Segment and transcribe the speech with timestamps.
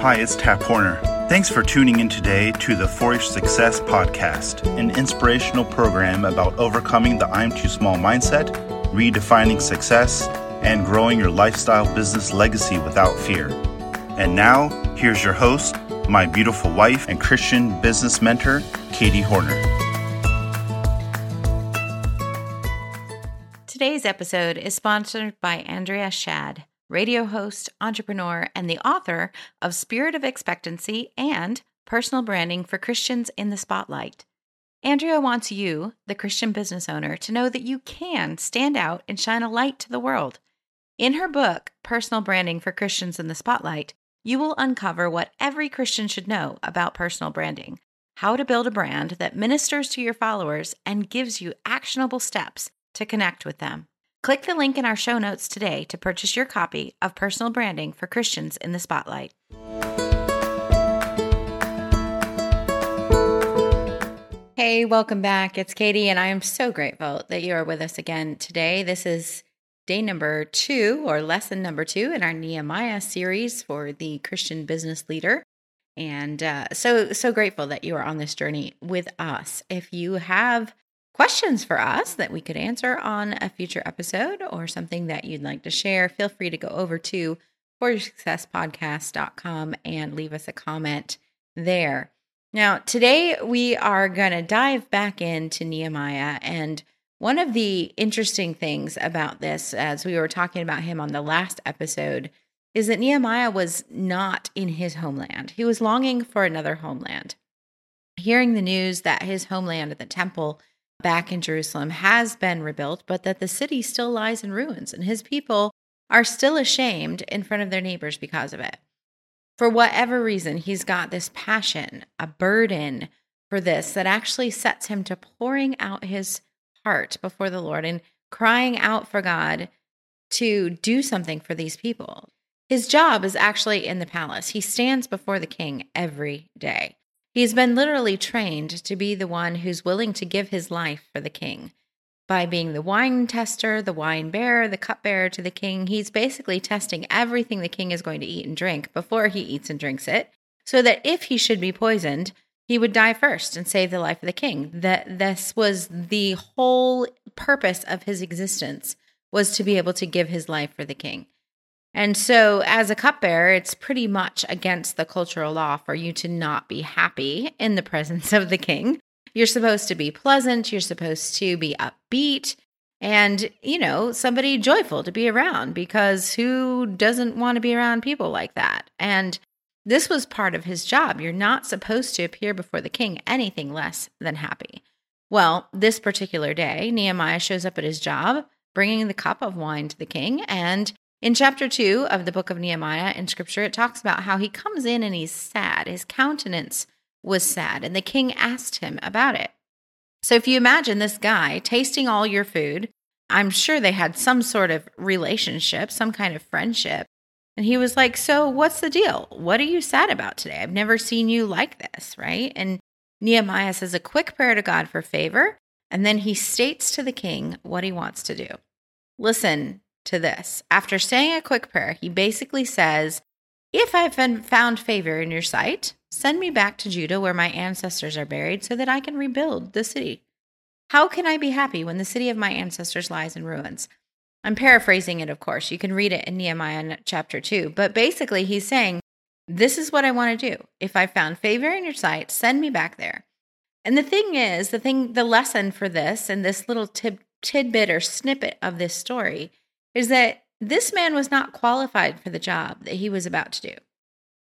[0.00, 1.00] Hi, it's Tap Horner.
[1.28, 6.56] Thanks for tuning in today to the For Your Success podcast, an inspirational program about
[6.56, 8.46] overcoming the I'm too small mindset,
[8.92, 10.28] redefining success,
[10.62, 13.48] and growing your lifestyle business legacy without fear.
[14.10, 15.74] And now, here's your host,
[16.08, 18.62] my beautiful wife and Christian business mentor,
[18.92, 19.60] Katie Horner.
[23.66, 30.14] Today's episode is sponsored by Andrea Shad radio host, entrepreneur, and the author of Spirit
[30.14, 34.24] of Expectancy and Personal Branding for Christians in the Spotlight.
[34.82, 39.18] Andrea wants you, the Christian business owner, to know that you can stand out and
[39.18, 40.38] shine a light to the world.
[40.96, 45.68] In her book, Personal Branding for Christians in the Spotlight, you will uncover what every
[45.68, 47.78] Christian should know about personal branding,
[48.16, 52.70] how to build a brand that ministers to your followers and gives you actionable steps
[52.94, 53.86] to connect with them.
[54.20, 57.92] Click the link in our show notes today to purchase your copy of Personal Branding
[57.92, 59.32] for Christians in the Spotlight.
[64.56, 65.56] Hey, welcome back.
[65.56, 68.82] It's Katie, and I am so grateful that you are with us again today.
[68.82, 69.44] This is
[69.86, 75.04] day number two, or lesson number two, in our Nehemiah series for the Christian business
[75.08, 75.44] leader.
[75.96, 79.62] And uh, so, so grateful that you are on this journey with us.
[79.70, 80.74] If you have
[81.18, 85.42] questions for us that we could answer on a future episode or something that you'd
[85.42, 87.36] like to share, feel free to go over to
[87.82, 91.18] foryoursuccesspodcast.com and leave us a comment
[91.56, 92.12] there.
[92.52, 96.38] Now, today we are going to dive back into Nehemiah.
[96.40, 96.84] And
[97.18, 101.20] one of the interesting things about this, as we were talking about him on the
[101.20, 102.30] last episode,
[102.74, 105.50] is that Nehemiah was not in his homeland.
[105.56, 107.34] He was longing for another homeland.
[108.16, 110.60] Hearing the news that his homeland at the temple
[111.02, 115.04] back in Jerusalem has been rebuilt, but that the city still lies in ruins and
[115.04, 115.72] his people
[116.10, 118.78] are still ashamed in front of their neighbors because of it.
[119.56, 123.08] For whatever reason, he's got this passion, a burden
[123.50, 126.40] for this that actually sets him to pouring out his
[126.84, 129.68] heart before the Lord and crying out for God
[130.30, 132.28] to do something for these people.
[132.68, 134.50] His job is actually in the palace.
[134.50, 136.97] He stands before the king every day.
[137.38, 141.20] He's been literally trained to be the one who's willing to give his life for
[141.20, 141.70] the king.
[142.26, 146.58] By being the wine tester, the wine bearer, the cupbearer to the king, he's basically
[146.58, 150.08] testing everything the king is going to eat and drink before he eats and drinks
[150.08, 150.30] it,
[150.66, 152.32] so that if he should be poisoned,
[152.66, 154.72] he would die first and save the life of the king.
[154.74, 157.06] That this was the whole
[157.36, 158.96] purpose of his existence
[159.30, 161.26] was to be able to give his life for the king.
[161.94, 166.28] And so, as a cupbearer, it's pretty much against the cultural law for you to
[166.28, 169.00] not be happy in the presence of the king.
[169.34, 172.56] You're supposed to be pleasant, you're supposed to be upbeat,
[173.00, 178.02] and, you know, somebody joyful to be around because who doesn't want to be around
[178.02, 178.90] people like that?
[178.98, 179.38] And
[179.86, 181.20] this was part of his job.
[181.20, 184.82] You're not supposed to appear before the king anything less than happy.
[185.30, 189.88] Well, this particular day, Nehemiah shows up at his job, bringing the cup of wine
[189.88, 193.72] to the king, and in chapter two of the book of Nehemiah in scripture, it
[193.72, 195.88] talks about how he comes in and he's sad.
[195.88, 196.86] His countenance
[197.22, 199.50] was sad, and the king asked him about it.
[200.22, 202.88] So if you imagine this guy tasting all your food,
[203.30, 207.06] I'm sure they had some sort of relationship, some kind of friendship.
[207.56, 209.26] And he was like, So what's the deal?
[209.30, 210.58] What are you sad about today?
[210.60, 212.52] I've never seen you like this, right?
[212.54, 212.78] And
[213.20, 215.58] Nehemiah says a quick prayer to God for favor.
[215.90, 218.48] And then he states to the king what he wants to do.
[219.18, 220.62] Listen, to this.
[220.70, 223.22] After saying a quick prayer, he basically says,
[223.72, 227.48] If I've been found favor in your sight, send me back to Judah where my
[227.50, 230.22] ancestors are buried so that I can rebuild the city.
[230.90, 233.88] How can I be happy when the city of my ancestors lies in ruins?
[234.42, 235.70] I'm paraphrasing it, of course.
[235.70, 237.70] You can read it in Nehemiah chapter 2.
[237.70, 239.00] But basically, he's saying,
[239.46, 240.64] This is what I want to do.
[240.80, 243.24] If I've found favor in your sight, send me back there.
[243.84, 247.90] And the thing is, the thing, the lesson for this and this little tib- tidbit
[247.90, 249.52] or snippet of this story
[249.94, 253.62] is that this man was not qualified for the job that he was about to
[253.62, 253.74] do.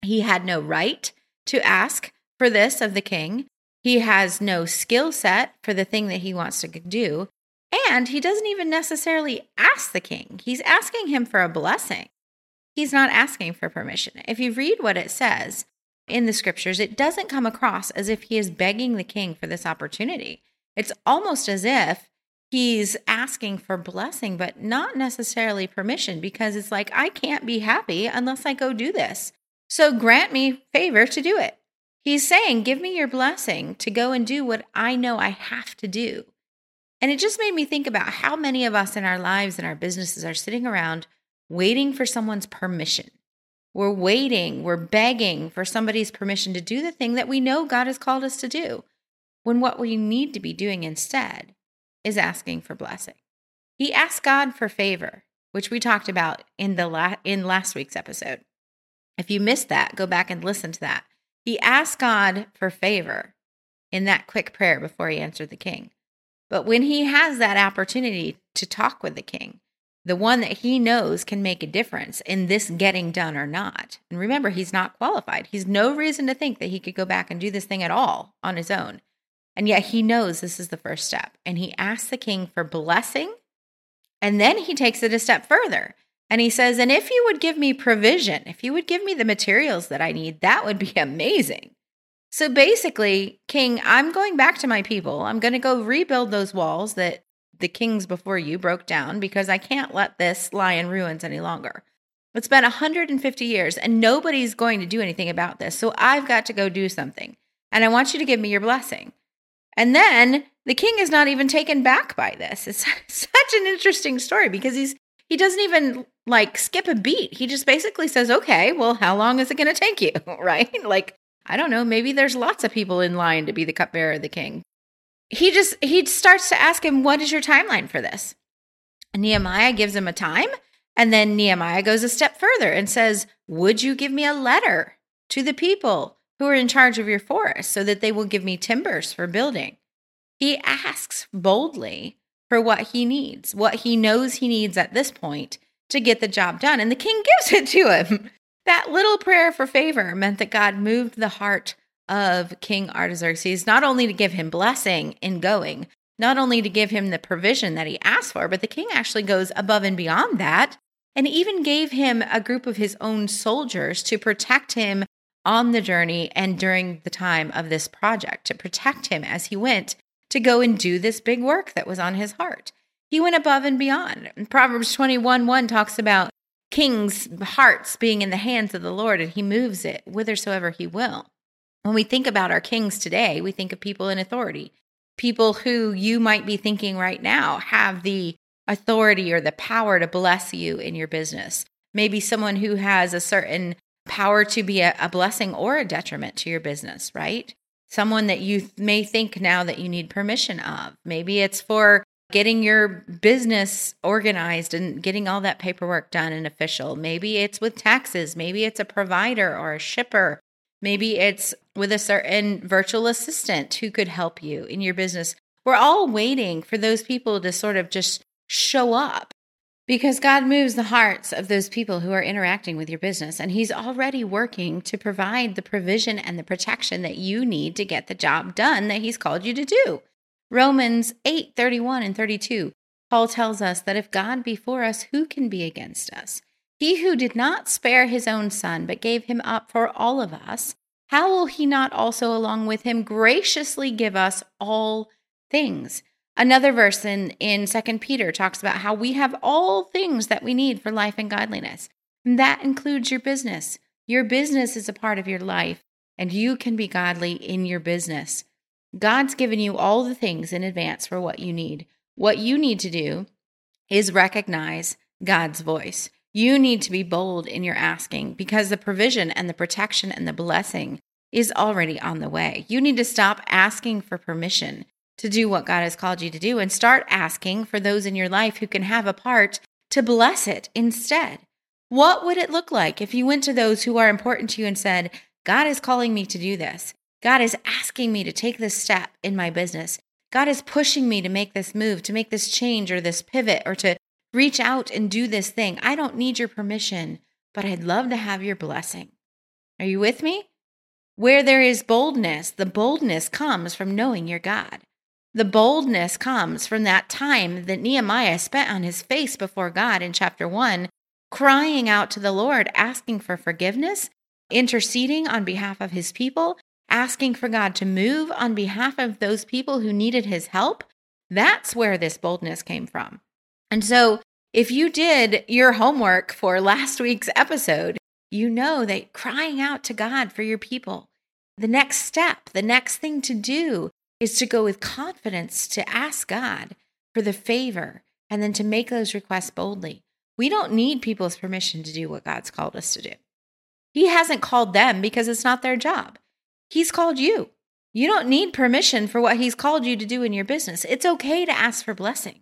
[0.02, 1.12] He had no right
[1.46, 3.46] to ask for this of the king.
[3.82, 7.28] He has no skill set for the thing that he wants to do.
[7.90, 10.40] And he doesn't even necessarily ask the king.
[10.44, 12.08] He's asking him for a blessing.
[12.74, 14.22] He's not asking for permission.
[14.26, 15.66] If you read what it says
[16.06, 19.46] in the scriptures, it doesn't come across as if he is begging the king for
[19.46, 20.42] this opportunity.
[20.76, 22.08] It's almost as if
[22.50, 28.06] he's asking for blessing, but not necessarily permission because it's like, I can't be happy
[28.06, 29.32] unless I go do this.
[29.68, 31.58] So grant me favor to do it.
[32.02, 35.76] He's saying, Give me your blessing to go and do what I know I have
[35.76, 36.24] to do.
[37.00, 39.66] And it just made me think about how many of us in our lives and
[39.66, 41.06] our businesses are sitting around
[41.48, 43.10] waiting for someone's permission.
[43.74, 47.86] We're waiting, we're begging for somebody's permission to do the thing that we know God
[47.86, 48.84] has called us to do,
[49.44, 51.54] when what we need to be doing instead
[52.04, 53.14] is asking for blessing.
[53.78, 57.96] He asked God for favor, which we talked about in the la- in last week's
[57.96, 58.40] episode.
[59.16, 61.04] If you missed that, go back and listen to that.
[61.44, 63.34] He asked God for favor
[63.90, 65.90] in that quick prayer before he answered the king.
[66.50, 69.60] But when he has that opportunity to talk with the king,
[70.04, 73.98] the one that he knows can make a difference in this getting done or not.
[74.10, 75.48] And remember, he's not qualified.
[75.50, 77.90] He's no reason to think that he could go back and do this thing at
[77.90, 79.02] all on his own.
[79.58, 81.36] And yet he knows this is the first step.
[81.44, 83.34] And he asks the king for blessing.
[84.22, 85.96] And then he takes it a step further.
[86.30, 89.14] And he says, And if you would give me provision, if you would give me
[89.14, 91.72] the materials that I need, that would be amazing.
[92.30, 95.22] So basically, King, I'm going back to my people.
[95.22, 97.24] I'm going to go rebuild those walls that
[97.58, 101.40] the kings before you broke down because I can't let this lie in ruins any
[101.40, 101.82] longer.
[102.32, 105.76] It's been 150 years and nobody's going to do anything about this.
[105.76, 107.36] So I've got to go do something.
[107.72, 109.12] And I want you to give me your blessing.
[109.78, 112.66] And then the king is not even taken back by this.
[112.66, 114.96] It's such an interesting story because he's
[115.28, 117.34] he doesn't even like skip a beat.
[117.34, 120.10] He just basically says, "Okay, well, how long is it going to take you?"
[120.40, 120.84] right?
[120.84, 121.14] Like
[121.46, 124.22] I don't know, maybe there's lots of people in line to be the cupbearer of
[124.22, 124.62] the king.
[125.30, 128.34] He just he starts to ask him, "What is your timeline for this?"
[129.14, 130.48] And Nehemiah gives him a time,
[130.96, 134.98] and then Nehemiah goes a step further and says, "Would you give me a letter
[135.28, 138.44] to the people who are in charge of your forest so that they will give
[138.44, 139.76] me timbers for building?"
[140.38, 142.16] He asks boldly
[142.48, 145.58] for what he needs, what he knows he needs at this point
[145.90, 148.30] to get the job done, and the king gives it to him.
[148.66, 151.74] That little prayer for favor meant that God moved the heart
[152.08, 155.86] of King Artaxerxes not only to give him blessing in going,
[156.18, 159.22] not only to give him the provision that he asked for, but the king actually
[159.22, 160.78] goes above and beyond that
[161.14, 165.04] and even gave him a group of his own soldiers to protect him
[165.48, 169.56] on the journey and during the time of this project, to protect him as he
[169.56, 169.96] went
[170.28, 172.70] to go and do this big work that was on his heart.
[173.10, 174.30] He went above and beyond.
[174.50, 176.28] Proverbs 21 1 talks about
[176.70, 180.86] king's hearts being in the hands of the Lord, and he moves it whithersoever he
[180.86, 181.26] will.
[181.82, 184.72] When we think about our kings today, we think of people in authority,
[185.16, 188.36] people who you might be thinking right now have the
[188.66, 191.64] authority or the power to bless you in your business.
[191.94, 193.76] Maybe someone who has a certain
[194.08, 197.54] power to be a, a blessing or a detriment to your business, right?
[197.88, 200.94] Someone that you may think now that you need permission of.
[201.04, 206.96] Maybe it's for getting your business organized and getting all that paperwork done and official.
[206.96, 208.36] Maybe it's with taxes.
[208.36, 210.40] Maybe it's a provider or a shipper.
[210.82, 215.34] Maybe it's with a certain virtual assistant who could help you in your business.
[215.64, 219.32] We're all waiting for those people to sort of just show up
[219.88, 223.40] because God moves the hearts of those people who are interacting with your business.
[223.40, 227.86] And He's already working to provide the provision and the protection that you need to
[227.86, 230.02] get the job done that He's called you to do.
[230.50, 232.72] Romans 8 31 and 32,
[233.10, 236.42] Paul tells us that if God be for us, who can be against us?
[236.78, 240.32] He who did not spare his own son, but gave him up for all of
[240.32, 240.76] us,
[241.08, 245.08] how will he not also, along with him, graciously give us all
[245.50, 246.02] things?
[246.38, 250.54] Another verse in, in 2 Peter talks about how we have all things that we
[250.54, 251.88] need for life and godliness.
[252.24, 253.80] And that includes your business.
[254.06, 255.84] Your business is a part of your life,
[256.16, 258.44] and you can be godly in your business.
[258.96, 261.86] God's given you all the things in advance for what you need.
[262.14, 263.26] What you need to do
[263.90, 266.08] is recognize God's voice.
[266.32, 270.28] You need to be bold in your asking because the provision and the protection and
[270.28, 271.00] the blessing
[271.32, 272.64] is already on the way.
[272.68, 274.84] You need to stop asking for permission
[275.18, 278.16] to do what God has called you to do and start asking for those in
[278.16, 279.60] your life who can have a part
[279.90, 281.40] to bless it instead.
[281.88, 284.66] What would it look like if you went to those who are important to you
[284.66, 285.10] and said,
[285.44, 286.94] God is calling me to do this?
[287.22, 289.98] God is asking me to take this step in my business.
[290.30, 293.62] God is pushing me to make this move, to make this change or this pivot
[293.64, 293.96] or to
[294.34, 295.78] reach out and do this thing.
[295.82, 297.18] I don't need your permission,
[297.54, 299.12] but I'd love to have your blessing.
[299.80, 300.44] Are you with me?
[301.16, 304.80] Where there is boldness, the boldness comes from knowing your God.
[305.38, 310.12] The boldness comes from that time that Nehemiah spent on his face before God in
[310.12, 310.88] chapter 1,
[311.30, 314.10] crying out to the Lord, asking for forgiveness,
[314.50, 316.58] interceding on behalf of his people,
[316.90, 320.82] asking for God to move on behalf of those people who needed his help,
[321.30, 323.20] that's where this boldness came from.
[323.70, 324.20] And so,
[324.52, 327.96] if you did your homework for last week's episode,
[328.32, 331.06] you know that crying out to God for your people,
[331.56, 336.28] the next step, the next thing to do is to go with confidence to ask
[336.28, 336.74] God
[337.14, 340.02] for the favor and then to make those requests boldly.
[340.36, 343.12] We don't need people's permission to do what God's called us to do.
[343.92, 346.18] He hasn't called them because it's not their job.
[346.70, 347.50] He's called you.
[347.92, 350.84] You don't need permission for what He's called you to do in your business.
[350.84, 352.40] It's okay to ask for blessing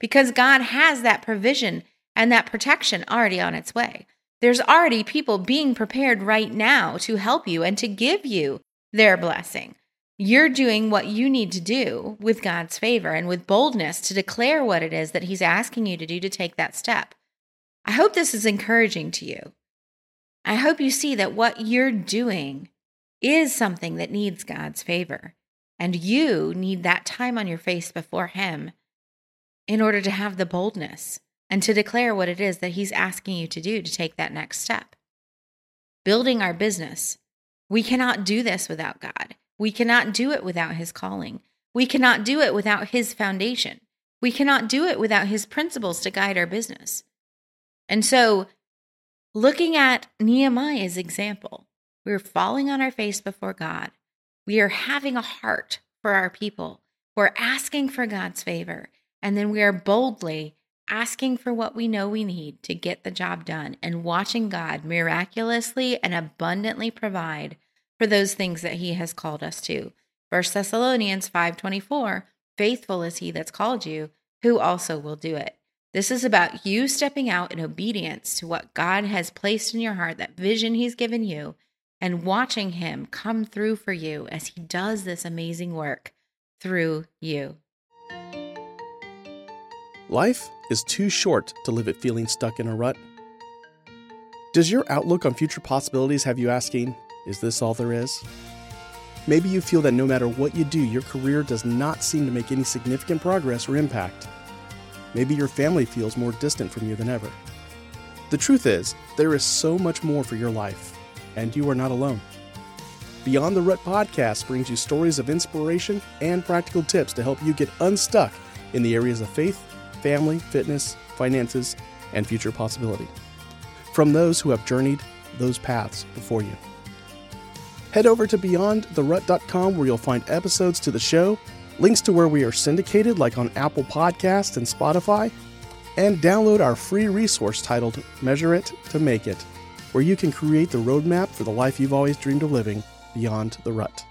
[0.00, 1.84] because God has that provision
[2.16, 4.06] and that protection already on its way.
[4.40, 8.60] There's already people being prepared right now to help you and to give you
[8.92, 9.76] their blessing.
[10.20, 14.64] You're doing what you need to do with God's favor and with boldness to declare
[14.64, 17.14] what it is that He's asking you to do to take that step.
[17.84, 19.52] I hope this is encouraging to you.
[20.44, 22.68] I hope you see that what you're doing
[23.22, 25.34] is something that needs God's favor,
[25.78, 28.72] and you need that time on your face before Him
[29.68, 33.36] in order to have the boldness and to declare what it is that He's asking
[33.36, 34.96] you to do to take that next step.
[36.04, 37.18] Building our business,
[37.70, 39.36] we cannot do this without God.
[39.58, 41.40] We cannot do it without His calling.
[41.74, 43.80] We cannot do it without His foundation.
[44.20, 47.04] We cannot do it without His principles to guide our business.
[47.88, 48.46] And so,
[49.34, 51.66] looking at Nehemiah's example,
[52.04, 53.90] we're falling on our face before God.
[54.46, 56.80] We are having a heart for our people.
[57.14, 58.88] We're asking for God's favor.
[59.20, 60.54] And then we are boldly
[60.88, 64.84] asking for what we know we need to get the job done and watching God
[64.84, 67.56] miraculously and abundantly provide
[67.98, 69.92] for those things that he has called us to.
[70.30, 72.24] 1 Thessalonians 5:24,
[72.56, 74.10] faithful is he that's called you,
[74.42, 75.56] who also will do it.
[75.94, 79.94] This is about you stepping out in obedience to what God has placed in your
[79.94, 81.54] heart, that vision he's given you,
[82.00, 86.12] and watching him come through for you as he does this amazing work
[86.60, 87.56] through you.
[90.10, 92.96] Life is too short to live it feeling stuck in a rut.
[94.52, 96.94] Does your outlook on future possibilities have you asking,
[97.28, 98.24] is this all there is?
[99.26, 102.32] Maybe you feel that no matter what you do, your career does not seem to
[102.32, 104.26] make any significant progress or impact.
[105.14, 107.30] Maybe your family feels more distant from you than ever.
[108.30, 110.96] The truth is, there is so much more for your life,
[111.36, 112.20] and you are not alone.
[113.24, 117.52] Beyond the Rut podcast brings you stories of inspiration and practical tips to help you
[117.52, 118.32] get unstuck
[118.72, 119.62] in the areas of faith,
[120.02, 121.76] family, fitness, finances,
[122.14, 123.08] and future possibility.
[123.92, 125.00] From those who have journeyed
[125.38, 126.56] those paths before you.
[127.92, 131.38] Head over to beyondtherut.com where you'll find episodes to the show,
[131.78, 135.30] links to where we are syndicated, like on Apple Podcasts and Spotify,
[135.96, 139.40] and download our free resource titled Measure It to Make It,
[139.92, 142.82] where you can create the roadmap for the life you've always dreamed of living
[143.14, 144.04] beyond the rut.